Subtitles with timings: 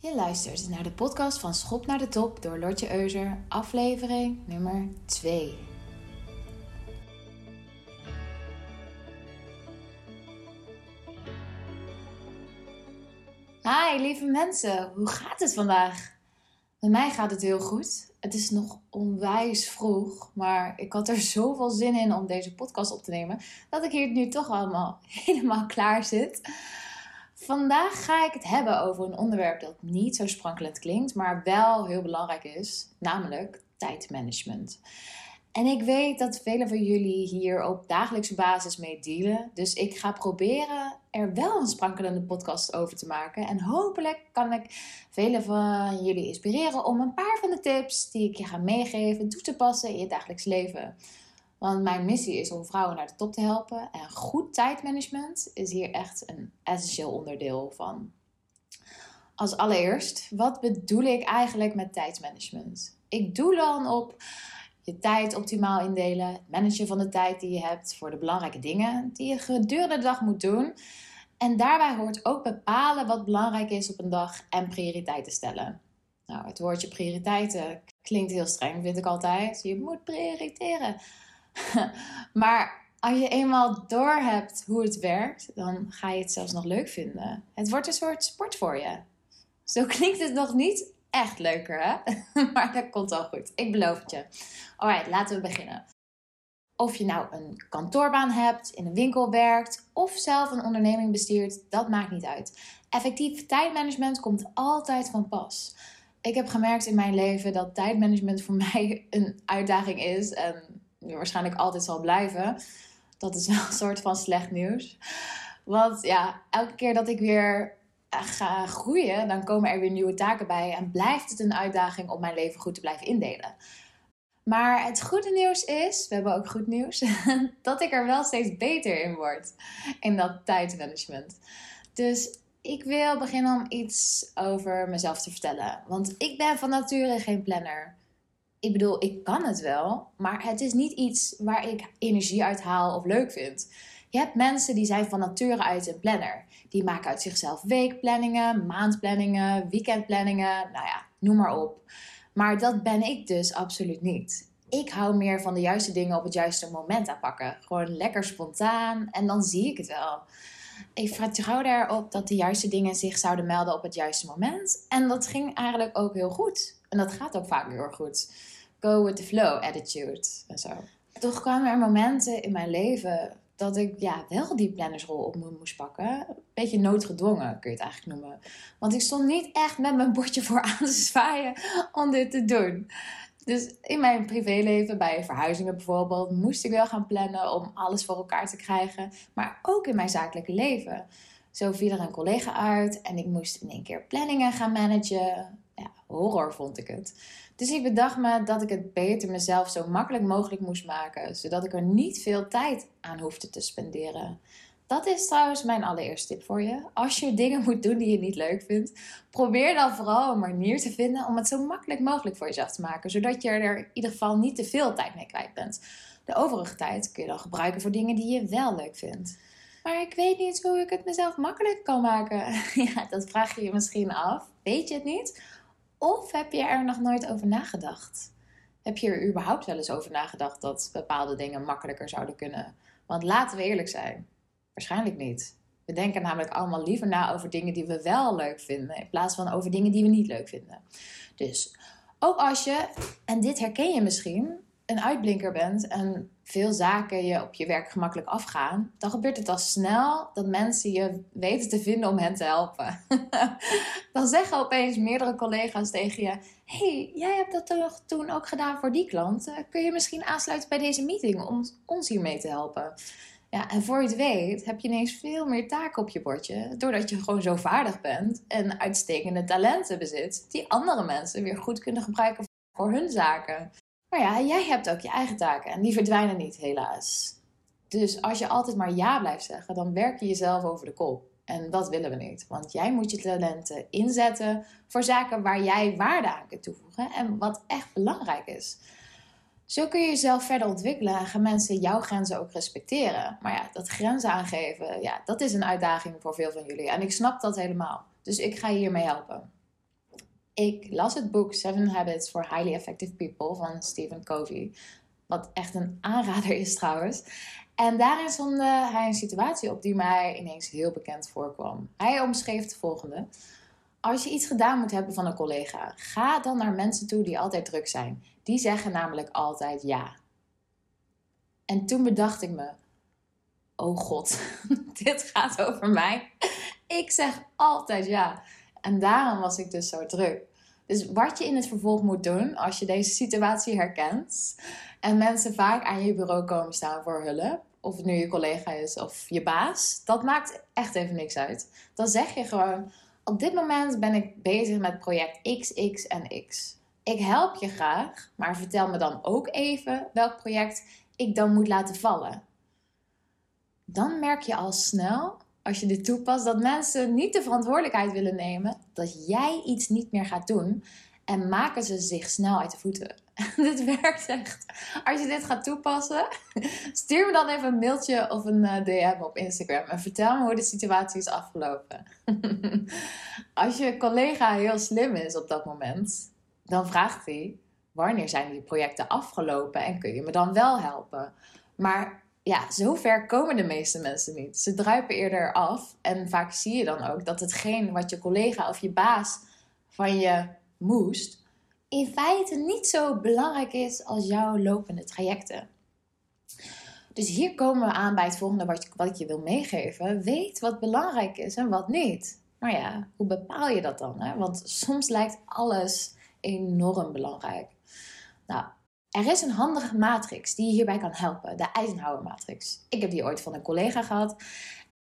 [0.00, 4.88] Je luistert naar de podcast van Schop naar de Top door Lotje Euser, aflevering nummer
[5.04, 5.58] 2.
[13.62, 16.16] Hi lieve mensen, hoe gaat het vandaag?
[16.78, 18.12] Bij mij gaat het heel goed.
[18.20, 22.92] Het is nog onwijs vroeg, maar ik had er zoveel zin in om deze podcast
[22.92, 23.40] op te nemen
[23.70, 26.40] dat ik hier nu toch allemaal helemaal klaar zit.
[27.40, 31.86] Vandaag ga ik het hebben over een onderwerp dat niet zo sprankelend klinkt, maar wel
[31.86, 34.80] heel belangrijk is, namelijk tijdmanagement.
[35.52, 39.50] En ik weet dat velen van jullie hier op dagelijkse basis mee dealen.
[39.54, 43.46] Dus ik ga proberen er wel een sprankelende podcast over te maken.
[43.46, 44.64] En hopelijk kan ik
[45.10, 49.28] velen van jullie inspireren om een paar van de tips die ik je ga meegeven
[49.28, 50.96] toe te passen in je dagelijks leven.
[51.58, 53.88] Want mijn missie is om vrouwen naar de top te helpen.
[53.92, 58.12] En goed tijdmanagement is hier echt een essentieel onderdeel van.
[59.34, 62.98] Als allereerst, wat bedoel ik eigenlijk met tijdsmanagement?
[63.08, 64.22] Ik doe dan op
[64.82, 68.58] je tijd optimaal indelen, het managen van de tijd die je hebt voor de belangrijke
[68.58, 70.74] dingen die je gedurende de dag moet doen.
[71.38, 75.80] En daarbij hoort ook bepalen wat belangrijk is op een dag en prioriteiten stellen.
[76.26, 79.62] Nou, het woordje prioriteiten klinkt heel streng, vind ik altijd.
[79.62, 80.96] Je moet prioriteren.
[82.42, 86.88] maar als je eenmaal doorhebt hoe het werkt, dan ga je het zelfs nog leuk
[86.88, 87.44] vinden.
[87.54, 88.98] Het wordt een soort sport voor je.
[89.64, 91.96] Zo klinkt het nog niet echt leuker, hè?
[92.52, 93.52] maar dat komt wel goed.
[93.54, 94.24] Ik beloof het je.
[94.76, 95.84] Alright, laten we beginnen.
[96.76, 101.60] Of je nou een kantoorbaan hebt, in een winkel werkt of zelf een onderneming bestuurt,
[101.70, 102.58] dat maakt niet uit.
[102.88, 105.76] Effectief tijdmanagement komt altijd van pas.
[106.20, 111.56] Ik heb gemerkt in mijn leven dat tijdmanagement voor mij een uitdaging is en waarschijnlijk
[111.56, 112.60] altijd zal blijven.
[113.18, 114.98] Dat is wel een soort van slecht nieuws.
[115.64, 117.76] Want ja, elke keer dat ik weer
[118.10, 122.20] ga groeien, dan komen er weer nieuwe taken bij en blijft het een uitdaging om
[122.20, 123.54] mijn leven goed te blijven indelen.
[124.42, 127.04] Maar het goede nieuws is, we hebben ook goed nieuws,
[127.62, 129.52] dat ik er wel steeds beter in word
[130.00, 131.38] in dat tijdmanagement.
[131.92, 135.82] Dus ik wil beginnen om iets over mezelf te vertellen.
[135.86, 137.97] Want ik ben van nature geen planner.
[138.60, 142.62] Ik bedoel, ik kan het wel, maar het is niet iets waar ik energie uit
[142.62, 143.72] haal of leuk vind.
[144.10, 146.44] Je hebt mensen die zijn van nature uit een planner.
[146.68, 151.90] Die maken uit zichzelf weekplanningen, maandplanningen, weekendplanningen, nou ja, noem maar op.
[152.32, 154.50] Maar dat ben ik dus absoluut niet.
[154.68, 157.56] Ik hou meer van de juiste dingen op het juiste moment aanpakken.
[157.60, 160.22] Gewoon lekker spontaan en dan zie ik het wel.
[160.94, 164.84] Ik vertrouw erop dat de juiste dingen zich zouden melden op het juiste moment.
[164.88, 166.76] En dat ging eigenlijk ook heel goed.
[166.88, 168.32] En dat gaat ook vaak heel goed.
[168.80, 170.70] Go with the flow attitude en zo.
[171.12, 175.50] Toch kwamen er momenten in mijn leven dat ik ja, wel die plannersrol op me
[175.58, 176.26] moest pakken.
[176.28, 178.40] Een beetje noodgedwongen kun je het eigenlijk noemen.
[178.78, 181.52] Want ik stond niet echt met mijn bordje voor aan te zwaaien
[181.92, 182.90] om dit te doen.
[183.48, 188.16] Dus in mijn privéleven, bij verhuizingen bijvoorbeeld, moest ik wel gaan plannen om alles voor
[188.16, 189.12] elkaar te krijgen.
[189.34, 191.06] Maar ook in mijn zakelijke leven.
[191.50, 195.58] Zo viel er een collega uit en ik moest in één keer planningen gaan managen.
[195.74, 197.14] Ja, horror vond ik het.
[197.56, 201.64] Dus ik bedacht me dat ik het beter mezelf zo makkelijk mogelijk moest maken, zodat
[201.64, 204.38] ik er niet veel tijd aan hoefde te spenderen.
[204.88, 206.82] Dat is trouwens mijn allereerste tip voor je.
[206.92, 209.00] Als je dingen moet doen die je niet leuk vindt,
[209.30, 212.80] probeer dan vooral een manier te vinden om het zo makkelijk mogelijk voor jezelf te
[212.80, 215.80] maken, zodat je er in ieder geval niet te veel tijd mee kwijt bent.
[216.24, 219.38] De overige tijd kun je dan gebruiken voor dingen die je wel leuk vindt.
[219.82, 222.54] Maar ik weet niet hoe ik het mezelf makkelijk kan maken.
[222.94, 224.50] Ja, dat vraag je je misschien af.
[224.62, 225.42] Weet je het niet?
[225.98, 228.32] Of heb je er nog nooit over nagedacht?
[228.82, 232.74] Heb je er überhaupt wel eens over nagedacht dat bepaalde dingen makkelijker zouden kunnen?
[233.06, 234.26] Want laten we eerlijk zijn,
[234.78, 235.56] waarschijnlijk niet.
[235.84, 239.34] We denken namelijk allemaal liever na over dingen die we wel leuk vinden, in plaats
[239.34, 240.80] van over dingen die we niet leuk vinden.
[241.36, 241.76] Dus
[242.18, 242.88] ook als je,
[243.24, 244.56] en dit herken je misschien,
[244.86, 249.48] een uitblinker bent en veel zaken je op je werk gemakkelijk afgaan, dan gebeurt het
[249.48, 253.00] al snel dat mensen je weten te vinden om hen te helpen.
[254.12, 258.78] dan zeggen opeens meerdere collega's tegen je: hey, jij hebt dat toch toen ook gedaan
[258.78, 259.52] voor die klant?
[259.70, 262.94] Kun je misschien aansluiten bij deze meeting om ons hiermee te helpen?
[263.50, 266.74] Ja, en voor je het weet heb je ineens veel meer taken op je bordje.
[266.76, 270.46] Doordat je gewoon zo vaardig bent en uitstekende talenten bezit.
[270.50, 273.70] Die andere mensen weer goed kunnen gebruiken voor hun zaken.
[274.08, 277.36] Maar ja, jij hebt ook je eigen taken en die verdwijnen niet, helaas.
[277.88, 281.26] Dus als je altijd maar ja blijft zeggen, dan werk je jezelf over de kop.
[281.44, 285.96] En dat willen we niet, want jij moet je talenten inzetten voor zaken waar jij
[285.96, 288.78] waarde aan kunt toevoegen en wat echt belangrijk is.
[289.68, 293.38] Zo kun je jezelf verder ontwikkelen en gaan mensen jouw grenzen ook respecteren.
[293.42, 296.90] Maar ja, dat grenzen aangeven, ja, dat is een uitdaging voor veel van jullie.
[296.90, 298.06] En ik snap dat helemaal.
[298.22, 299.50] Dus ik ga je hiermee helpen.
[300.54, 304.72] Ik las het boek Seven Habits for Highly Effective People van Stephen Covey.
[305.26, 307.22] Wat echt een aanrader is trouwens.
[307.74, 311.88] En daarin stond hij een situatie op die mij ineens heel bekend voorkwam.
[311.96, 313.26] Hij omschreef het volgende.
[314.00, 317.38] Als je iets gedaan moet hebben van een collega, ga dan naar mensen toe die
[317.38, 318.24] altijd druk zijn.
[318.42, 320.16] Die zeggen namelijk altijd ja.
[321.64, 322.70] En toen bedacht ik me:
[323.76, 324.40] Oh god,
[325.02, 326.30] dit gaat over mij.
[326.86, 328.42] Ik zeg altijd ja.
[328.80, 330.42] En daarom was ik dus zo druk.
[330.86, 334.56] Dus wat je in het vervolg moet doen als je deze situatie herkent
[335.00, 338.72] en mensen vaak aan je bureau komen staan voor hulp, of het nu je collega
[338.72, 341.70] is of je baas, dat maakt echt even niks uit.
[341.94, 342.92] Dan zeg je gewoon:
[343.28, 346.76] op dit moment ben ik bezig met project X, X en X.
[347.02, 350.82] Ik help je graag, maar vertel me dan ook even welk project
[351.16, 352.42] ik dan moet laten vallen.
[353.84, 358.34] Dan merk je al snel, als je dit toepast, dat mensen niet de verantwoordelijkheid willen
[358.34, 360.84] nemen dat jij iets niet meer gaat doen
[361.24, 363.14] en maken ze zich snel uit de voeten.
[363.56, 364.66] dit werkt echt.
[365.04, 366.28] Als je dit gaat toepassen,
[366.92, 370.44] stuur me dan even een mailtje of een eh, DM op Instagram en vertel me
[370.44, 372.04] hoe de situatie is afgelopen.
[373.54, 376.32] Als je collega heel slim is op dat moment,
[376.64, 377.56] dan vraagt hij:
[377.92, 381.32] wanneer zijn die projecten afgelopen en kun je me dan wel helpen?
[381.74, 384.58] Maar ja, zover komen de meeste mensen niet.
[384.58, 388.68] Ze druipen eerder af en vaak zie je dan ook dat hetgeen wat je collega
[388.68, 389.38] of je baas
[389.88, 390.46] van je
[390.76, 391.37] moest,
[391.88, 395.68] in feite niet zo belangrijk is als jouw lopende trajecten.
[397.12, 400.22] Dus hier komen we aan bij het volgende wat, wat ik je wil meegeven.
[400.22, 402.40] Weet wat belangrijk is en wat niet.
[402.58, 404.20] Maar ja, hoe bepaal je dat dan?
[404.20, 404.36] Hè?
[404.36, 407.70] Want soms lijkt alles enorm belangrijk.
[408.46, 408.64] Nou,
[409.10, 412.80] er is een handige matrix die je hierbij kan helpen, de Eisenhower matrix.
[412.88, 414.36] Ik heb die ooit van een collega gehad.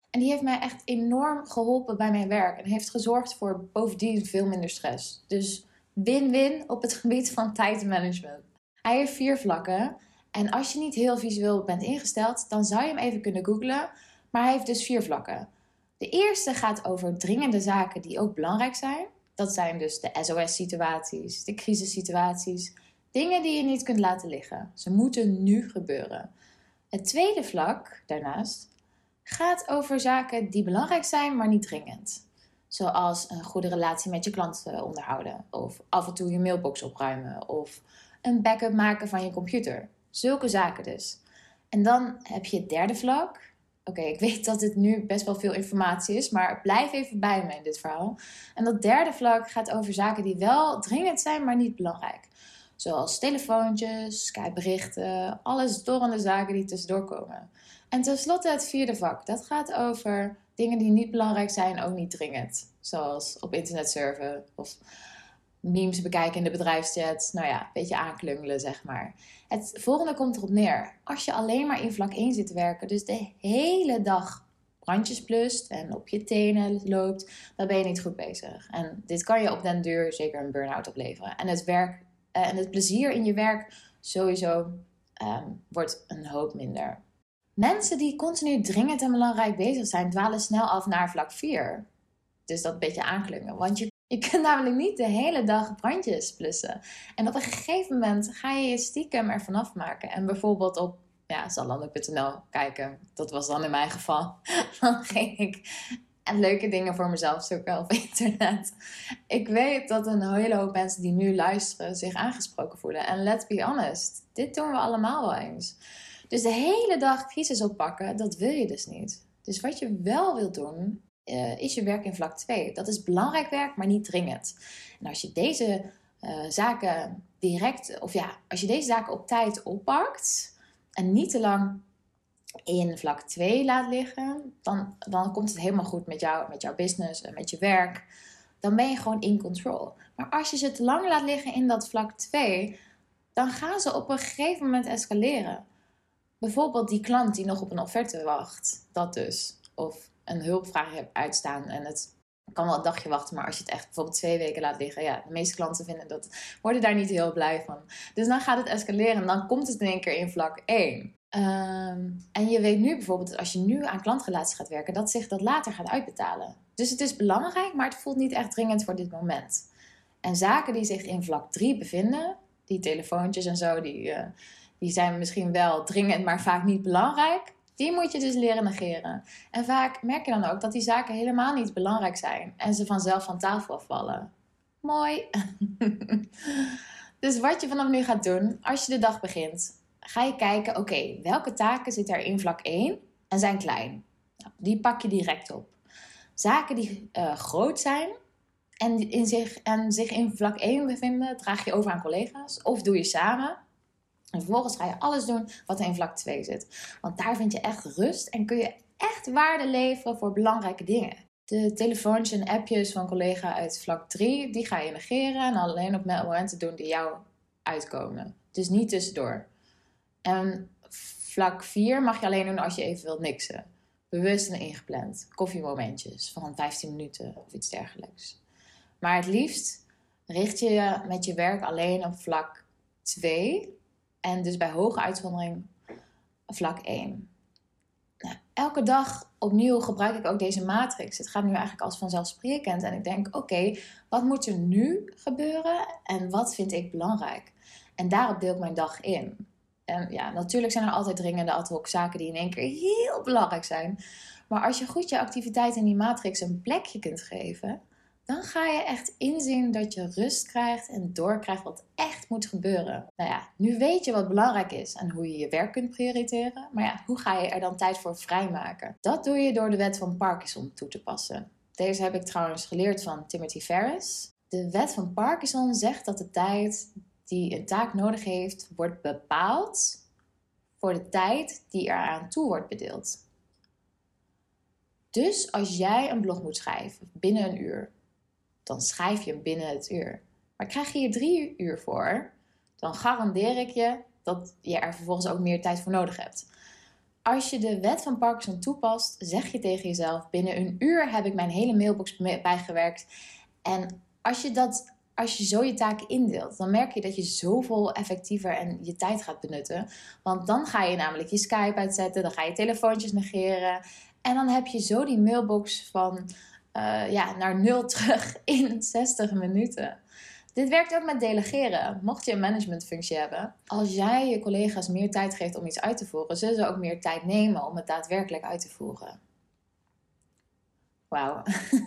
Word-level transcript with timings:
En 0.09 0.19
die 0.19 0.29
heeft 0.29 0.41
mij 0.41 0.59
echt 0.59 0.81
enorm 0.85 1.45
geholpen 1.45 1.97
bij 1.97 2.11
mijn 2.11 2.27
werk 2.27 2.57
en 2.57 2.69
heeft 2.69 2.89
gezorgd 2.89 3.35
voor 3.35 3.69
bovendien 3.73 4.25
veel 4.25 4.45
minder 4.45 4.69
stress. 4.69 5.23
Dus 5.27 5.65
win-win 5.93 6.63
op 6.67 6.81
het 6.81 6.93
gebied 6.93 7.31
van 7.31 7.53
tijdmanagement. 7.53 8.43
Hij 8.81 8.97
heeft 8.97 9.13
vier 9.13 9.37
vlakken. 9.37 9.97
En 10.31 10.49
als 10.49 10.73
je 10.73 10.79
niet 10.79 10.95
heel 10.95 11.17
visueel 11.17 11.63
bent 11.63 11.83
ingesteld, 11.83 12.49
dan 12.49 12.63
zou 12.63 12.81
je 12.81 12.87
hem 12.87 12.97
even 12.97 13.21
kunnen 13.21 13.45
googlen. 13.45 13.89
Maar 14.29 14.43
hij 14.43 14.51
heeft 14.51 14.65
dus 14.65 14.85
vier 14.85 15.03
vlakken. 15.03 15.49
De 15.97 16.09
eerste 16.09 16.53
gaat 16.53 16.85
over 16.85 17.17
dringende 17.17 17.61
zaken 17.61 18.01
die 18.01 18.19
ook 18.19 18.35
belangrijk 18.35 18.75
zijn. 18.75 19.05
Dat 19.35 19.53
zijn 19.53 19.77
dus 19.77 19.99
de 19.99 20.09
SOS-situaties, 20.21 21.43
de 21.43 21.53
crisissituaties, 21.53 22.73
dingen 23.11 23.41
die 23.41 23.55
je 23.57 23.63
niet 23.63 23.83
kunt 23.83 23.99
laten 23.99 24.29
liggen. 24.29 24.71
Ze 24.73 24.91
moeten 24.91 25.43
nu 25.43 25.69
gebeuren. 25.69 26.31
Het 26.89 27.05
tweede 27.05 27.43
vlak 27.43 28.03
daarnaast 28.05 28.69
gaat 29.23 29.67
over 29.67 29.99
zaken 29.99 30.49
die 30.49 30.63
belangrijk 30.63 31.03
zijn, 31.03 31.35
maar 31.35 31.47
niet 31.47 31.61
dringend. 31.61 32.29
Zoals 32.73 33.29
een 33.29 33.43
goede 33.43 33.67
relatie 33.67 34.11
met 34.11 34.23
je 34.23 34.29
klanten 34.29 34.83
onderhouden. 34.83 35.45
Of 35.49 35.81
af 35.89 36.07
en 36.07 36.13
toe 36.13 36.29
je 36.29 36.39
mailbox 36.39 36.81
opruimen. 36.81 37.49
Of 37.49 37.81
een 38.21 38.41
backup 38.41 38.73
maken 38.73 39.07
van 39.07 39.23
je 39.23 39.31
computer. 39.31 39.89
Zulke 40.09 40.47
zaken 40.47 40.83
dus. 40.83 41.19
En 41.69 41.83
dan 41.83 42.15
heb 42.23 42.45
je 42.45 42.57
het 42.57 42.69
derde 42.69 42.95
vlak. 42.95 43.53
Oké, 43.83 44.01
ik 44.01 44.19
weet 44.25 44.45
dat 44.45 44.59
dit 44.59 44.75
nu 44.75 45.05
best 45.05 45.25
wel 45.25 45.35
veel 45.35 45.53
informatie 45.53 46.15
is, 46.15 46.29
maar 46.29 46.61
blijf 46.61 46.93
even 46.93 47.19
bij 47.19 47.45
me 47.45 47.55
in 47.55 47.63
dit 47.63 47.79
verhaal. 47.79 48.19
En 48.55 48.63
dat 48.63 48.81
derde 48.81 49.13
vlak 49.13 49.49
gaat 49.49 49.71
over 49.71 49.93
zaken 49.93 50.23
die 50.23 50.37
wel 50.37 50.79
dringend 50.79 51.21
zijn, 51.21 51.43
maar 51.43 51.55
niet 51.55 51.75
belangrijk. 51.75 52.27
Zoals 52.75 53.19
telefoontjes, 53.19 54.25
Skype-berichten, 54.25 55.39
alle 55.43 55.67
storende 55.67 56.19
zaken 56.19 56.53
die 56.53 56.65
tussendoor 56.65 57.05
komen. 57.05 57.49
En 57.91 58.01
tenslotte 58.01 58.49
het 58.49 58.65
vierde 58.65 58.95
vak. 58.95 59.25
Dat 59.25 59.45
gaat 59.45 59.73
over 59.73 60.37
dingen 60.55 60.77
die 60.77 60.91
niet 60.91 61.11
belangrijk 61.11 61.49
zijn, 61.49 61.81
ook 61.81 61.93
niet 61.93 62.11
dringend. 62.11 62.71
Zoals 62.79 63.39
op 63.39 63.53
internet 63.53 63.89
surfen 63.89 64.43
of 64.55 64.77
memes 65.59 66.01
bekijken 66.01 66.37
in 66.37 66.43
de 66.43 66.51
bedrijfschat. 66.51 67.29
Nou 67.33 67.47
ja, 67.47 67.61
een 67.61 67.69
beetje 67.73 67.97
aanklungelen, 67.97 68.59
zeg 68.59 68.83
maar. 68.83 69.15
Het 69.47 69.71
volgende 69.73 70.13
komt 70.13 70.37
erop 70.37 70.49
neer. 70.49 70.93
Als 71.03 71.25
je 71.25 71.33
alleen 71.33 71.67
maar 71.67 71.81
in 71.81 71.93
vlak 71.93 72.13
1 72.13 72.33
zit 72.33 72.47
te 72.47 72.53
werken, 72.53 72.87
dus 72.87 73.05
de 73.05 73.31
hele 73.39 74.01
dag 74.01 74.47
brandjes 74.79 75.23
plust 75.23 75.71
en 75.71 75.95
op 75.95 76.07
je 76.07 76.23
tenen 76.23 76.81
loopt, 76.83 77.31
dan 77.55 77.67
ben 77.67 77.77
je 77.77 77.83
niet 77.83 78.01
goed 78.01 78.15
bezig. 78.15 78.67
En 78.69 79.03
dit 79.05 79.23
kan 79.23 79.41
je 79.41 79.51
op 79.51 79.61
den 79.61 79.81
duur 79.81 80.13
zeker 80.13 80.43
een 80.43 80.51
burn-out 80.51 80.87
opleveren. 80.87 81.35
En 81.35 81.47
het, 81.47 81.63
werk, 81.63 82.01
uh, 82.37 82.47
en 82.47 82.55
het 82.55 82.71
plezier 82.71 83.11
in 83.11 83.25
je 83.25 83.33
werk 83.33 83.73
sowieso 83.99 84.57
um, 85.23 85.63
wordt 85.67 86.03
een 86.07 86.27
hoop 86.27 86.53
minder. 86.53 87.01
Mensen 87.53 87.97
die 87.97 88.15
continu 88.15 88.61
dringend 88.61 89.01
en 89.01 89.11
belangrijk 89.11 89.57
bezig 89.57 89.87
zijn, 89.87 90.09
dwalen 90.09 90.39
snel 90.39 90.63
af 90.63 90.85
naar 90.85 91.11
vlak 91.11 91.31
4. 91.31 91.85
Dus 92.45 92.61
dat 92.61 92.79
beetje 92.79 93.03
aanklungen. 93.03 93.55
Want 93.55 93.77
je, 93.77 93.91
je 94.07 94.17
kunt 94.17 94.41
namelijk 94.41 94.75
niet 94.75 94.97
de 94.97 95.07
hele 95.07 95.43
dag 95.43 95.75
brandjes 95.75 96.35
plussen. 96.35 96.81
En 97.15 97.27
op 97.27 97.35
een 97.35 97.41
gegeven 97.41 97.99
moment 97.99 98.29
ga 98.35 98.51
je 98.51 98.67
je 98.67 98.77
stiekem 98.77 99.29
ervan 99.29 99.55
afmaken. 99.55 100.09
En 100.09 100.25
bijvoorbeeld 100.25 100.77
op 100.77 100.97
ja, 101.27 101.49
Zalando.nl 101.49 102.33
kijken. 102.49 102.99
Dat 103.13 103.31
was 103.31 103.47
dan 103.47 103.63
in 103.63 103.71
mijn 103.71 103.89
geval. 103.89 104.35
Dan 104.79 105.03
ging 105.03 105.37
ik 105.37 105.61
en 106.23 106.39
leuke 106.39 106.67
dingen 106.67 106.95
voor 106.95 107.09
mezelf 107.09 107.43
zoeken 107.43 107.77
op 107.77 107.91
internet. 107.91 108.73
Ik 109.27 109.47
weet 109.47 109.87
dat 109.87 110.07
een 110.07 110.33
hele 110.33 110.55
hoop 110.55 110.73
mensen 110.73 111.01
die 111.01 111.11
nu 111.11 111.35
luisteren 111.35 111.95
zich 111.95 112.13
aangesproken 112.13 112.79
voelen. 112.79 113.07
En 113.07 113.23
let's 113.23 113.47
be 113.47 113.63
honest, 113.63 114.21
dit 114.33 114.55
doen 114.55 114.71
we 114.71 114.77
allemaal 114.77 115.21
wel 115.21 115.35
eens. 115.35 115.77
Dus 116.31 116.41
de 116.41 116.53
hele 116.53 116.97
dag 116.97 117.27
crisis 117.27 117.61
oppakken, 117.61 118.17
dat 118.17 118.35
wil 118.35 118.49
je 118.49 118.67
dus 118.67 118.85
niet. 118.85 119.25
Dus 119.41 119.59
wat 119.59 119.79
je 119.79 119.99
wel 120.01 120.35
wilt 120.35 120.53
doen, 120.53 121.01
uh, 121.25 121.57
is 121.57 121.73
je 121.73 121.83
werk 121.83 122.05
in 122.05 122.15
vlak 122.15 122.37
2. 122.37 122.73
Dat 122.73 122.87
is 122.87 123.03
belangrijk 123.03 123.49
werk, 123.49 123.75
maar 123.75 123.87
niet 123.87 124.03
dringend. 124.03 124.57
En 124.99 125.07
als 125.07 125.21
je 125.21 125.31
deze 125.31 125.83
uh, 126.21 126.49
zaken 126.49 127.23
direct, 127.39 127.99
of 127.99 128.13
ja, 128.13 128.37
als 128.47 128.61
je 128.61 128.67
deze 128.67 128.87
zaken 128.87 129.13
op 129.13 129.27
tijd 129.27 129.63
oppakt 129.63 130.55
en 130.91 131.13
niet 131.13 131.29
te 131.29 131.39
lang 131.39 131.79
in 132.63 132.97
vlak 132.97 133.21
2 133.21 133.65
laat 133.65 133.89
liggen, 133.89 134.53
dan, 134.61 134.95
dan 134.99 135.31
komt 135.31 135.49
het 135.49 135.59
helemaal 135.59 135.85
goed 135.85 136.05
met, 136.05 136.19
jou, 136.19 136.49
met 136.49 136.61
jouw 136.61 136.75
business 136.75 137.21
en 137.21 137.33
met 137.33 137.49
je 137.49 137.57
werk. 137.57 138.05
Dan 138.59 138.75
ben 138.75 138.89
je 138.89 138.97
gewoon 138.97 139.21
in 139.21 139.41
control. 139.41 139.93
Maar 140.15 140.29
als 140.29 140.49
je 140.49 140.57
ze 140.57 140.71
te 140.71 140.83
lang 140.83 141.07
laat 141.07 141.23
liggen 141.23 141.53
in 141.53 141.67
dat 141.67 141.89
vlak 141.89 142.17
2, 142.17 142.79
dan 143.33 143.49
gaan 143.49 143.79
ze 143.79 143.95
op 143.95 144.09
een 144.09 144.17
gegeven 144.19 144.65
moment 144.65 144.85
escaleren. 144.85 145.69
Bijvoorbeeld 146.41 146.89
die 146.89 146.99
klant 146.99 147.35
die 147.35 147.45
nog 147.45 147.61
op 147.61 147.71
een 147.71 147.79
offerte 147.79 148.23
wacht, 148.23 148.87
dat 148.91 149.13
dus. 149.13 149.59
Of 149.75 150.09
een 150.23 150.41
hulpvraag 150.41 150.93
hebt 150.93 151.13
uitstaan 151.13 151.65
en 151.65 151.85
het 151.85 152.15
kan 152.53 152.65
wel 152.65 152.75
een 152.75 152.81
dagje 152.81 153.09
wachten, 153.09 153.35
maar 153.35 153.45
als 153.45 153.57
je 153.57 153.63
het 153.63 153.71
echt 153.71 153.85
bijvoorbeeld 153.85 154.17
twee 154.17 154.37
weken 154.37 154.61
laat 154.61 154.79
liggen, 154.79 155.03
ja, 155.03 155.23
de 155.25 155.31
meeste 155.31 155.55
klanten 155.55 155.85
vinden 155.85 156.07
dat, 156.07 156.29
worden 156.61 156.81
daar 156.81 156.95
niet 156.95 157.09
heel 157.09 157.33
blij 157.33 157.63
van. 157.65 157.77
Dus 158.13 158.27
dan 158.27 158.39
gaat 158.39 158.57
het 158.57 158.67
escaleren 158.67 159.21
en 159.21 159.27
dan 159.27 159.47
komt 159.47 159.67
het 159.67 159.79
in 159.79 159.87
één 159.87 160.01
keer 160.01 160.15
in 160.15 160.29
vlak 160.29 160.61
1. 160.65 161.15
Ehm, 161.29 162.09
en 162.31 162.49
je 162.49 162.61
weet 162.61 162.79
nu 162.79 162.95
bijvoorbeeld, 162.95 163.29
dat 163.29 163.39
als 163.39 163.53
je 163.53 163.59
nu 163.59 163.85
aan 163.85 164.01
klantrelaties 164.01 164.55
gaat 164.55 164.69
werken, 164.69 164.93
dat 164.93 165.11
zich 165.11 165.27
dat 165.27 165.41
later 165.41 165.73
gaat 165.73 165.89
uitbetalen. 165.89 166.55
Dus 166.75 166.89
het 166.89 167.01
is 167.01 167.15
belangrijk, 167.15 167.73
maar 167.73 167.89
het 167.89 167.99
voelt 167.99 168.17
niet 168.17 168.31
echt 168.31 168.51
dringend 168.51 168.83
voor 168.83 168.95
dit 168.95 169.11
moment. 169.11 169.69
En 170.19 170.35
zaken 170.35 170.73
die 170.73 170.83
zich 170.83 171.01
in 171.01 171.23
vlak 171.23 171.51
3 171.51 171.77
bevinden, 171.77 172.37
die 172.65 172.79
telefoontjes 172.79 173.45
en 173.45 173.57
zo, 173.57 173.81
die, 173.81 174.09
uh, 174.09 174.19
die 174.81 174.91
zijn 174.91 175.17
misschien 175.17 175.51
wel 175.51 175.83
dringend, 175.83 176.25
maar 176.25 176.41
vaak 176.41 176.63
niet 176.63 176.81
belangrijk. 176.81 177.53
Die 177.75 177.91
moet 177.91 178.11
je 178.11 178.19
dus 178.19 178.35
leren 178.35 178.63
negeren. 178.63 179.23
En 179.51 179.65
vaak 179.65 180.03
merk 180.03 180.25
je 180.25 180.31
dan 180.31 180.43
ook 180.43 180.61
dat 180.61 180.71
die 180.71 180.81
zaken 180.81 181.15
helemaal 181.15 181.53
niet 181.53 181.73
belangrijk 181.73 182.17
zijn 182.17 182.53
en 182.57 182.73
ze 182.73 182.85
vanzelf 182.85 183.23
van 183.23 183.39
tafel 183.39 183.75
afvallen. 183.75 184.33
Mooi. 184.79 185.23
dus 187.19 187.39
wat 187.39 187.61
je 187.61 187.67
vanaf 187.67 187.89
nu 187.89 188.03
gaat 188.03 188.23
doen, 188.23 188.57
als 188.61 188.85
je 188.85 188.91
de 188.91 188.99
dag 188.99 189.19
begint, 189.19 189.71
ga 189.99 190.23
je 190.23 190.35
kijken, 190.35 190.77
oké, 190.77 191.19
welke 191.23 191.53
taken 191.53 191.91
zitten 191.91 192.15
er 192.15 192.21
in 192.21 192.39
vlak 192.39 192.61
1 192.61 192.99
en 193.27 193.39
zijn 193.39 193.57
klein? 193.57 194.05
Nou, 194.37 194.53
die 194.57 194.79
pak 194.79 195.01
je 195.01 195.07
direct 195.07 195.51
op. 195.51 195.69
Zaken 196.33 196.75
die 196.75 197.09
uh, 197.13 197.35
groot 197.35 197.79
zijn 197.79 198.09
en, 198.77 199.09
in 199.09 199.25
zich, 199.25 199.57
en 199.57 199.91
zich 199.91 200.09
in 200.09 200.31
vlak 200.35 200.57
1 200.57 200.85
bevinden, 200.85 201.37
draag 201.37 201.65
je 201.65 201.73
over 201.73 201.91
aan 201.91 202.01
collega's 202.01 202.61
of 202.61 202.81
doe 202.81 202.95
je 202.95 203.03
samen. 203.03 203.69
En 204.31 204.41
vervolgens 204.41 204.75
ga 204.75 204.85
je 204.85 204.99
alles 204.99 205.25
doen 205.25 205.49
wat 205.65 205.79
in 205.79 205.95
vlak 205.95 206.15
2 206.15 206.43
zit. 206.43 206.95
Want 207.01 207.17
daar 207.17 207.35
vind 207.35 207.51
je 207.51 207.59
echt 207.59 207.85
rust 207.85 208.27
en 208.27 208.45
kun 208.45 208.57
je 208.57 208.73
echt 208.97 209.31
waarde 209.31 209.67
leveren 209.67 210.17
voor 210.17 210.33
belangrijke 210.33 210.83
dingen. 210.83 211.17
De 211.45 211.73
telefoontjes 211.73 212.39
en 212.39 212.47
appjes 212.47 212.91
van 212.91 213.07
collega 213.07 213.55
uit 213.55 213.79
vlak 213.79 214.09
3, 214.09 214.51
die 214.51 214.67
ga 214.67 214.79
je 214.79 214.91
negeren 214.91 215.47
en 215.47 215.55
alleen 215.55 215.95
op 215.95 216.05
momenten 216.05 216.59
doen 216.59 216.75
die 216.75 216.87
jou 216.87 217.17
uitkomen. 217.63 218.35
Dus 218.51 218.69
niet 218.69 218.89
tussendoor. 218.89 219.47
En 220.21 220.69
vlak 221.31 221.63
4 221.63 222.01
mag 222.01 222.19
je 222.19 222.25
alleen 222.25 222.45
doen 222.45 222.59
als 222.59 222.75
je 222.75 222.83
even 222.83 223.03
wilt 223.03 223.19
niksen. 223.19 223.65
Bewust 224.09 224.49
en 224.49 224.59
ingepland. 224.59 225.27
Koffiemomentjes 225.35 226.31
van 226.31 226.55
15 226.55 226.95
minuten 226.95 227.35
of 227.35 227.53
iets 227.53 227.69
dergelijks. 227.69 228.41
Maar 228.99 229.15
het 229.15 229.27
liefst 229.27 229.85
richt 230.25 230.59
je 230.59 230.69
je 230.69 231.01
met 231.07 231.25
je 231.25 231.33
werk 231.33 231.61
alleen 231.63 232.05
op 232.05 232.15
vlak 232.15 232.65
2 233.01 233.79
en 234.21 234.43
dus 234.43 234.57
bij 234.57 234.71
hoge 234.71 235.01
uitzondering 235.01 235.65
vlak 236.47 236.79
1. 236.79 237.29
Nou, 238.17 238.35
elke 238.53 238.83
dag 238.83 239.31
opnieuw 239.37 239.79
gebruik 239.79 240.17
ik 240.17 240.25
ook 240.25 240.39
deze 240.39 240.65
matrix. 240.65 241.17
Het 241.17 241.29
gaat 241.29 241.43
nu 241.43 241.51
eigenlijk 241.51 241.81
als 241.81 241.97
vanzelfsprekend. 241.97 242.83
En 242.83 242.93
ik 242.93 243.03
denk, 243.03 243.35
oké, 243.35 243.75
wat 244.09 244.23
moet 244.23 244.47
er 244.47 244.57
nu 244.57 245.13
gebeuren 245.15 245.87
en 246.03 246.29
wat 246.29 246.55
vind 246.55 246.71
ik 246.71 246.91
belangrijk? 246.91 247.53
En 247.95 248.09
daarop 248.09 248.39
deel 248.39 248.53
ik 248.53 248.59
mijn 248.59 248.73
dag 248.73 248.99
in. 248.99 249.47
En 249.85 250.07
ja, 250.11 250.31
natuurlijk 250.31 250.73
zijn 250.73 250.87
er 250.87 250.93
altijd 250.93 251.15
dringende 251.15 251.51
ad 251.51 251.69
hoc 251.69 251.87
zaken 251.87 252.19
die 252.19 252.27
in 252.27 252.35
één 252.35 252.49
keer 252.49 252.69
heel 252.69 253.21
belangrijk 253.23 253.63
zijn. 253.63 253.97
Maar 254.47 254.65
als 254.65 254.79
je 254.79 254.87
goed 254.87 255.09
je 255.09 255.19
activiteit 255.19 255.75
in 255.75 255.85
die 255.85 255.95
matrix 255.95 256.41
een 256.41 256.61
plekje 256.61 256.99
kunt 256.99 257.21
geven, 257.21 257.81
dan 258.31 258.43
ga 258.43 258.65
je 258.65 258.83
echt 258.83 259.13
inzien 259.17 259.71
dat 259.71 259.93
je 259.93 260.11
rust 260.15 260.47
krijgt 260.47 260.89
en 260.89 261.13
doorkrijgt 261.13 261.63
wat 261.63 261.83
echt 261.95 262.29
moet 262.29 262.45
gebeuren. 262.45 263.07
Nou 263.15 263.29
ja, 263.29 263.49
nu 263.55 263.77
weet 263.77 264.05
je 264.05 264.11
wat 264.11 264.27
belangrijk 264.27 264.71
is 264.71 264.93
en 264.93 265.11
hoe 265.11 265.31
je 265.31 265.37
je 265.37 265.49
werk 265.49 265.71
kunt 265.71 265.89
prioriteren. 265.89 266.69
Maar 266.71 266.83
ja, 266.83 267.03
hoe 267.05 267.19
ga 267.19 267.39
je 267.39 267.47
er 267.47 267.59
dan 267.59 267.77
tijd 267.77 267.97
voor 267.97 268.17
vrijmaken? 268.17 268.97
Dat 269.01 269.23
doe 269.23 269.37
je 269.37 269.53
door 269.53 269.69
de 269.69 269.77
wet 269.77 269.97
van 269.97 270.17
Parkinson 270.17 270.73
toe 270.73 270.87
te 270.87 271.03
passen. 271.03 271.51
Deze 271.71 272.03
heb 272.03 272.13
ik 272.13 272.23
trouwens 272.23 272.65
geleerd 272.65 273.03
van 273.03 273.27
Timothy 273.27 273.59
Ferris. 273.59 274.31
De 274.47 274.69
wet 274.71 274.93
van 274.93 275.13
Parkinson 275.13 275.73
zegt 275.73 276.05
dat 276.05 276.17
de 276.17 276.29
tijd 276.29 276.93
die 277.25 277.57
een 277.57 277.65
taak 277.65 277.93
nodig 277.93 278.23
heeft, 278.23 278.69
wordt 278.75 279.01
bepaald 279.01 279.99
voor 280.77 280.93
de 280.93 281.09
tijd 281.09 281.63
die 281.69 281.83
eraan 281.83 282.29
toe 282.29 282.47
wordt 282.47 282.69
bedeeld. 282.69 283.17
Dus 285.09 285.51
als 285.51 285.77
jij 285.77 286.11
een 286.11 286.21
blog 286.21 286.41
moet 286.41 286.57
schrijven 286.57 287.09
binnen 287.13 287.49
een 287.49 287.61
uur, 287.61 287.91
dan 288.71 288.81
schrijf 288.81 289.23
je 289.23 289.31
hem 289.31 289.41
binnen 289.41 289.67
het 289.67 289.89
uur. 289.89 290.21
Maar 290.57 290.67
krijg 290.67 290.93
je 290.93 290.99
hier 290.99 291.11
drie 291.11 291.53
uur 291.57 291.79
voor, 291.79 292.33
dan 292.75 292.95
garandeer 292.95 293.57
ik 293.57 293.69
je 293.69 293.97
dat 294.23 294.55
je 294.61 294.79
er 294.79 294.93
vervolgens 294.93 295.27
ook 295.27 295.39
meer 295.39 295.61
tijd 295.61 295.79
voor 295.79 295.91
nodig 295.91 296.17
hebt. 296.17 296.49
Als 297.21 297.49
je 297.49 297.59
de 297.59 297.79
wet 297.79 298.01
van 298.01 298.17
Parkinson 298.17 298.59
toepast, 298.59 299.15
zeg 299.19 299.51
je 299.51 299.59
tegen 299.59 299.87
jezelf: 299.87 300.29
binnen 300.29 300.57
een 300.57 300.75
uur 300.79 301.11
heb 301.11 301.25
ik 301.25 301.33
mijn 301.33 301.49
hele 301.49 301.75
mailbox 301.75 302.17
bijgewerkt. 302.17 303.05
En 303.61 304.01
als 304.21 304.41
je 304.41 304.51
dat 304.51 304.93
als 305.15 305.37
je 305.37 305.45
zo 305.45 305.63
je 305.63 305.73
taken 305.73 306.07
indeelt, 306.07 306.57
dan 306.57 306.71
merk 306.71 306.91
je 306.91 307.01
dat 307.01 307.15
je 307.15 307.23
zoveel 307.23 307.91
effectiever 307.91 308.51
en 308.51 308.79
je 308.81 308.95
tijd 308.95 309.23
gaat 309.23 309.39
benutten. 309.39 309.87
Want 310.23 310.47
dan 310.47 310.65
ga 310.65 310.83
je 310.83 310.95
namelijk 310.95 311.29
je 311.29 311.37
Skype 311.37 311.75
uitzetten, 311.75 312.21
dan 312.21 312.31
ga 312.31 312.43
je 312.43 312.53
telefoontjes 312.53 313.11
negeren. 313.11 313.81
En 314.21 314.35
dan 314.35 314.47
heb 314.47 314.67
je 314.67 314.79
zo 314.79 315.05
die 315.05 315.19
mailbox 315.19 315.89
van 315.89 316.29
uh, 316.77 317.11
ja, 317.11 317.37
naar 317.37 317.59
nul 317.59 317.85
terug 317.95 318.37
in 318.45 318.81
60 318.81 319.31
minuten. 319.31 319.99
Dit 320.53 320.69
werkt 320.69 320.95
ook 320.95 321.05
met 321.05 321.19
delegeren. 321.19 321.99
Mocht 322.01 322.25
je 322.25 322.31
een 322.31 322.39
managementfunctie 322.39 323.17
hebben, 323.17 323.55
als 323.65 323.93
jij 323.93 324.29
je 324.29 324.39
collega's 324.39 324.87
meer 324.87 325.11
tijd 325.11 325.35
geeft 325.35 325.55
om 325.55 325.65
iets 325.65 325.81
uit 325.81 325.97
te 325.97 326.05
voeren, 326.05 326.37
zullen 326.37 326.55
ze 326.55 326.67
ook 326.67 326.77
meer 326.77 327.01
tijd 327.01 327.25
nemen 327.25 327.65
om 327.65 327.75
het 327.75 327.87
daadwerkelijk 327.87 328.43
uit 328.43 328.61
te 328.61 328.69
voeren. 328.69 329.19
Wauw. 331.07 331.43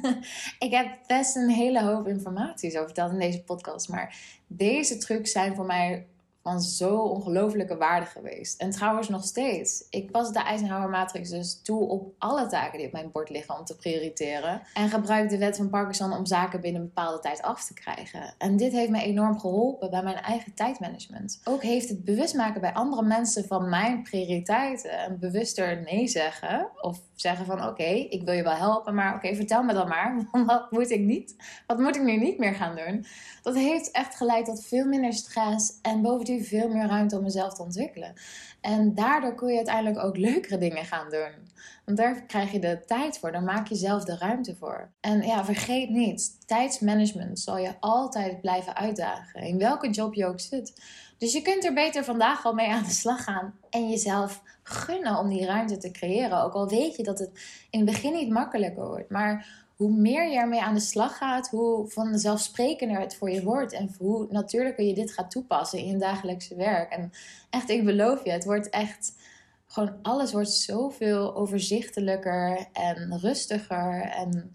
ik 0.67 0.71
heb 0.71 0.99
best 1.07 1.37
een 1.37 1.50
hele 1.50 1.83
hoop 1.83 2.09
informatie 2.09 2.71
zo 2.71 2.85
verteld 2.85 3.12
in 3.12 3.19
deze 3.19 3.43
podcast, 3.43 3.88
maar 3.88 4.17
deze 4.47 4.97
trucs 4.97 5.33
zijn 5.33 5.55
voor 5.55 5.67
mij 5.67 6.07
van 6.45 6.61
zo 6.61 6.97
ongelofelijke 6.97 7.77
waarde 7.77 8.07
geweest. 8.07 8.61
En 8.61 8.71
trouwens 8.71 9.09
nog 9.09 9.25
steeds. 9.25 9.87
Ik 9.91 10.11
pas 10.11 10.33
de 10.33 10.39
Eisenhower 10.39 10.89
Matrix 10.89 11.31
dus 11.31 11.63
toe 11.63 11.89
op 11.89 12.15
alle 12.19 12.47
taken 12.47 12.79
die 12.79 12.87
op 12.87 12.93
mijn 12.93 13.11
bord 13.13 13.31
liggen 13.31 13.59
om 13.59 13.65
te 13.65 13.77
prioriteren. 13.77 14.63
En 14.75 14.89
gebruik 14.89 15.31
de 15.31 15.39
wet 15.39 15.57
van 15.57 15.71
Parkinson 15.71 16.13
om 16.13 16.27
zaken 16.27 16.61
binnen 16.61 16.81
een 16.81 16.87
bepaalde 16.95 17.19
tijd 17.19 17.43
af 17.43 17.65
te 17.67 17.75
krijgen. 17.75 18.35
En 18.39 18.57
dit 18.57 18.73
heeft 18.73 18.91
me 18.91 19.03
enorm 19.03 19.39
geholpen 19.39 19.91
bij 19.91 20.03
mijn 20.03 20.17
eigen 20.17 20.55
tijdmanagement. 20.55 21.41
Ook 21.45 21.63
heeft 21.63 21.89
het 21.89 22.05
bewust 22.05 22.35
maken 22.35 22.61
bij 22.61 22.73
andere 22.73 23.03
mensen 23.03 23.45
van 23.45 23.69
mijn 23.69 24.03
prioriteiten. 24.03 24.91
En 24.91 25.19
bewuster 25.19 25.83
nee 25.83 26.09
zeggen. 26.09 26.69
Of 26.81 27.01
zeggen 27.15 27.47
van 27.47 27.67
oké, 27.67 27.85
ik 27.85 28.23
wil 28.25 28.35
je 28.35 28.43
wel 28.43 28.57
helpen, 28.57 28.95
maar 28.95 29.15
oké, 29.15 29.35
vertel 29.35 29.63
me 29.63 29.73
dan 29.73 29.89
maar. 29.89 30.29
Wat 30.47 30.71
moet 30.71 30.91
ik 30.91 31.01
niet? 31.01 31.37
Wat 31.67 31.79
moet 31.79 31.97
ik 31.97 32.03
nu 32.03 32.17
niet 32.17 32.39
meer 32.39 32.55
gaan 32.55 32.77
doen? 32.77 33.07
Dat 33.43 33.55
heeft 33.55 33.91
echt 33.91 34.17
geleid 34.17 34.45
tot 34.45 34.65
veel 34.65 34.87
minder 34.87 35.13
stress 35.13 35.79
en 35.83 36.03
bovendien 36.03 36.34
veel 36.43 36.69
meer 36.69 36.87
ruimte 36.87 37.17
om 37.17 37.23
mezelf 37.23 37.55
te 37.55 37.62
ontwikkelen. 37.62 38.14
En 38.61 38.95
daardoor 38.95 39.35
kun 39.35 39.49
je 39.49 39.57
uiteindelijk 39.57 40.05
ook 40.05 40.17
leukere 40.17 40.59
dingen 40.59 40.85
gaan 40.85 41.11
doen. 41.11 41.53
Want 41.85 41.99
daar 41.99 42.23
krijg 42.26 42.53
je 42.53 42.59
de 42.59 42.83
tijd 42.87 43.19
voor, 43.19 43.33
daar 43.33 43.43
maak 43.43 43.69
je 43.69 43.75
zelf 43.75 44.05
de 44.05 44.17
ruimte 44.19 44.57
voor. 44.57 44.91
En 45.00 45.23
ja, 45.23 45.45
vergeet 45.45 45.91
niet, 45.91 46.47
tijdsmanagement 46.47 47.41
zal 47.41 47.59
je 47.59 47.75
altijd 47.81 48.41
blijven 48.41 48.76
uitdagen, 48.76 49.41
in 49.41 49.59
welke 49.59 49.91
job 49.91 50.14
je 50.14 50.26
ook 50.26 50.41
zit. 50.41 50.73
Dus 51.19 51.33
je 51.33 51.43
kunt 51.43 51.64
er 51.64 51.75
beter 51.75 52.05
vandaag 52.05 52.45
al 52.45 52.55
mee 52.55 52.69
aan 52.69 52.83
de 52.83 52.91
slag 52.91 53.25
gaan 53.25 53.55
en 53.71 53.88
jezelf 53.88 54.43
gunnen 54.62 55.19
om 55.19 55.29
die 55.29 55.47
ruimte 55.47 55.76
te 55.76 55.91
creëren. 55.91 56.43
Ook 56.43 56.55
al 56.55 56.69
weet 56.69 56.97
je 56.97 57.03
dat 57.03 57.19
het 57.19 57.31
in 57.71 57.81
het 57.81 57.91
begin 57.91 58.12
niet 58.12 58.31
makkelijker 58.31 58.87
wordt. 58.87 59.11
Maar 59.11 59.63
hoe 59.76 59.90
meer 59.90 60.28
je 60.28 60.37
ermee 60.37 60.62
aan 60.62 60.75
de 60.75 60.81
slag 60.81 61.16
gaat, 61.16 61.49
hoe 61.49 61.88
vanzelfsprekender 61.88 63.00
het 63.00 63.16
voor 63.16 63.31
je 63.31 63.43
wordt. 63.43 63.73
En 63.73 63.95
hoe 63.99 64.26
natuurlijker 64.31 64.85
je 64.85 64.95
dit 64.95 65.12
gaat 65.12 65.31
toepassen 65.31 65.78
in 65.78 65.87
je 65.87 65.97
dagelijkse 65.97 66.57
werk. 66.57 66.90
En 66.90 67.12
echt, 67.50 67.71
ik 67.71 67.85
beloof 67.85 68.25
je, 68.25 68.31
het 68.31 68.45
wordt 68.45 68.71
echt 68.71 69.12
gewoon 69.66 69.99
alles 70.02 70.33
wordt 70.33 70.50
zoveel 70.50 71.35
overzichtelijker 71.35 72.66
en 72.73 73.19
rustiger. 73.21 74.00
En 74.00 74.52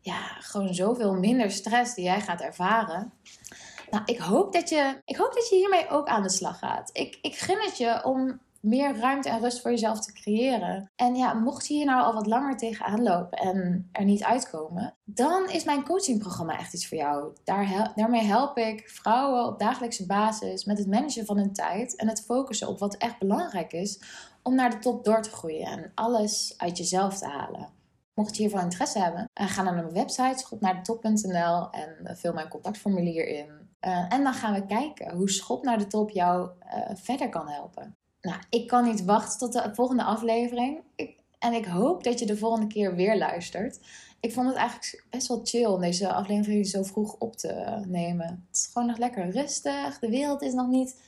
ja, 0.00 0.20
gewoon 0.38 0.74
zoveel 0.74 1.14
minder 1.14 1.50
stress 1.50 1.94
die 1.94 2.04
jij 2.04 2.20
gaat 2.20 2.40
ervaren. 2.40 3.12
Nou, 3.90 4.02
ik 4.04 4.18
hoop 4.18 4.52
dat 4.52 4.68
je, 4.68 5.00
ik 5.04 5.16
hoop 5.16 5.34
dat 5.34 5.48
je 5.48 5.56
hiermee 5.56 5.88
ook 5.88 6.08
aan 6.08 6.22
de 6.22 6.30
slag 6.30 6.58
gaat. 6.58 6.90
Ik, 6.92 7.18
ik 7.22 7.36
gun 7.36 7.58
het 7.60 7.78
je 7.78 8.04
om 8.04 8.40
meer 8.60 8.96
ruimte 8.96 9.28
en 9.28 9.40
rust 9.40 9.60
voor 9.60 9.70
jezelf 9.70 10.00
te 10.00 10.12
creëren. 10.12 10.90
En 10.96 11.14
ja, 11.14 11.34
mocht 11.34 11.66
je 11.66 11.74
hier 11.74 11.84
nou 11.84 12.02
al 12.02 12.14
wat 12.14 12.26
langer 12.26 12.56
tegenaan 12.56 13.02
lopen 13.02 13.38
en 13.38 13.88
er 13.92 14.04
niet 14.04 14.24
uitkomen, 14.24 14.94
dan 15.04 15.50
is 15.50 15.64
mijn 15.64 15.84
coachingprogramma 15.84 16.58
echt 16.58 16.74
iets 16.74 16.88
voor 16.88 16.98
jou. 16.98 17.32
Daar 17.44 17.92
daarmee 17.94 18.24
help 18.24 18.56
ik 18.56 18.88
vrouwen 18.88 19.46
op 19.46 19.58
dagelijkse 19.58 20.06
basis 20.06 20.64
met 20.64 20.78
het 20.78 20.86
managen 20.86 21.26
van 21.26 21.36
hun 21.36 21.52
tijd 21.52 21.96
en 21.96 22.08
het 22.08 22.24
focussen 22.24 22.68
op 22.68 22.78
wat 22.78 22.96
echt 22.96 23.18
belangrijk 23.18 23.72
is 23.72 24.00
om 24.42 24.54
naar 24.54 24.70
de 24.70 24.78
top 24.78 25.04
door 25.04 25.22
te 25.22 25.30
groeien 25.30 25.66
en 25.66 25.92
alles 25.94 26.54
uit 26.56 26.78
jezelf 26.78 27.18
te 27.18 27.26
halen. 27.26 27.68
Mocht 28.14 28.36
je 28.36 28.42
hiervan 28.42 28.62
interesse 28.62 28.98
hebben, 28.98 29.30
eh, 29.32 29.46
ga 29.46 29.62
naar 29.62 29.74
mijn 29.74 29.92
website 29.92 30.38
schopnaardetop.nl 30.38 31.70
en 31.70 32.16
vul 32.16 32.32
mijn 32.32 32.48
contactformulier 32.48 33.26
in. 33.26 33.66
Uh, 33.80 34.12
en 34.12 34.24
dan 34.24 34.34
gaan 34.34 34.52
we 34.54 34.66
kijken 34.66 35.14
hoe 35.14 35.30
Schop 35.30 35.64
naar 35.64 35.78
de 35.78 35.86
Top 35.86 36.10
jou 36.10 36.50
verder 36.94 37.28
kan 37.28 37.48
helpen. 37.48 37.96
Nou, 38.20 38.36
ik 38.50 38.66
kan 38.66 38.84
niet 38.84 39.04
wachten 39.04 39.38
tot 39.38 39.52
de 39.52 39.74
volgende 39.74 40.02
aflevering. 40.02 40.80
Ik, 40.94 41.16
en 41.38 41.52
ik 41.52 41.66
hoop 41.66 42.04
dat 42.04 42.18
je 42.18 42.26
de 42.26 42.36
volgende 42.36 42.66
keer 42.66 42.94
weer 42.94 43.18
luistert. 43.18 43.78
Ik 44.20 44.32
vond 44.32 44.48
het 44.48 44.56
eigenlijk 44.56 45.04
best 45.10 45.28
wel 45.28 45.40
chill 45.44 45.64
om 45.64 45.80
deze 45.80 46.12
aflevering 46.12 46.66
zo 46.66 46.82
vroeg 46.82 47.16
op 47.18 47.36
te 47.36 47.82
nemen. 47.86 48.26
Het 48.26 48.56
is 48.56 48.70
gewoon 48.72 48.88
nog 48.88 48.98
lekker 48.98 49.30
rustig. 49.30 49.98
De 49.98 50.08
wereld 50.08 50.42
is 50.42 50.52
nog 50.52 50.68
niet 50.68 51.00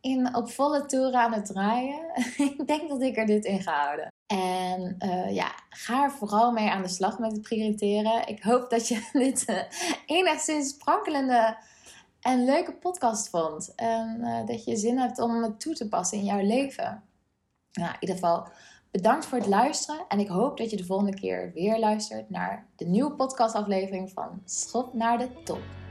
in, 0.00 0.34
op 0.34 0.50
volle 0.50 0.86
toeren 0.86 1.20
aan 1.20 1.32
het 1.32 1.46
draaien. 1.46 2.00
ik 2.58 2.66
denk 2.66 2.88
dat 2.88 3.02
ik 3.02 3.16
er 3.16 3.26
dit 3.26 3.44
in 3.44 3.60
ga 3.60 3.84
houden. 3.84 4.12
En 4.26 4.96
uh, 4.98 5.34
ja, 5.34 5.52
ga 5.68 6.02
er 6.02 6.10
vooral 6.10 6.52
mee 6.52 6.70
aan 6.70 6.82
de 6.82 6.88
slag 6.88 7.18
met 7.18 7.32
het 7.32 7.42
prioriteren. 7.42 8.26
Ik 8.26 8.42
hoop 8.42 8.70
dat 8.70 8.88
je 8.88 9.08
dit 9.12 9.48
uh, 9.48 9.62
enigszins 10.06 10.68
sprankelende 10.68 11.56
en 12.20 12.44
leuke 12.44 12.72
podcast 12.72 13.28
vond. 13.28 13.74
En 13.74 14.18
uh, 14.20 14.46
dat 14.46 14.64
je 14.64 14.76
zin 14.76 14.98
hebt 14.98 15.18
om 15.18 15.42
het 15.42 15.60
toe 15.60 15.74
te 15.74 15.88
passen 15.88 16.18
in 16.18 16.24
jouw 16.24 16.42
leven. 16.42 17.02
Nou, 17.72 17.90
in 17.90 17.96
ieder 18.00 18.16
geval 18.16 18.48
bedankt 18.90 19.26
voor 19.26 19.38
het 19.38 19.46
luisteren. 19.46 20.04
En 20.08 20.18
ik 20.18 20.28
hoop 20.28 20.56
dat 20.56 20.70
je 20.70 20.76
de 20.76 20.84
volgende 20.84 21.14
keer 21.14 21.52
weer 21.54 21.78
luistert 21.78 22.30
naar 22.30 22.66
de 22.76 22.84
nieuwe 22.84 23.12
podcastaflevering 23.12 24.10
van 24.10 24.42
Schop 24.44 24.94
naar 24.94 25.18
de 25.18 25.42
Top. 25.44 25.87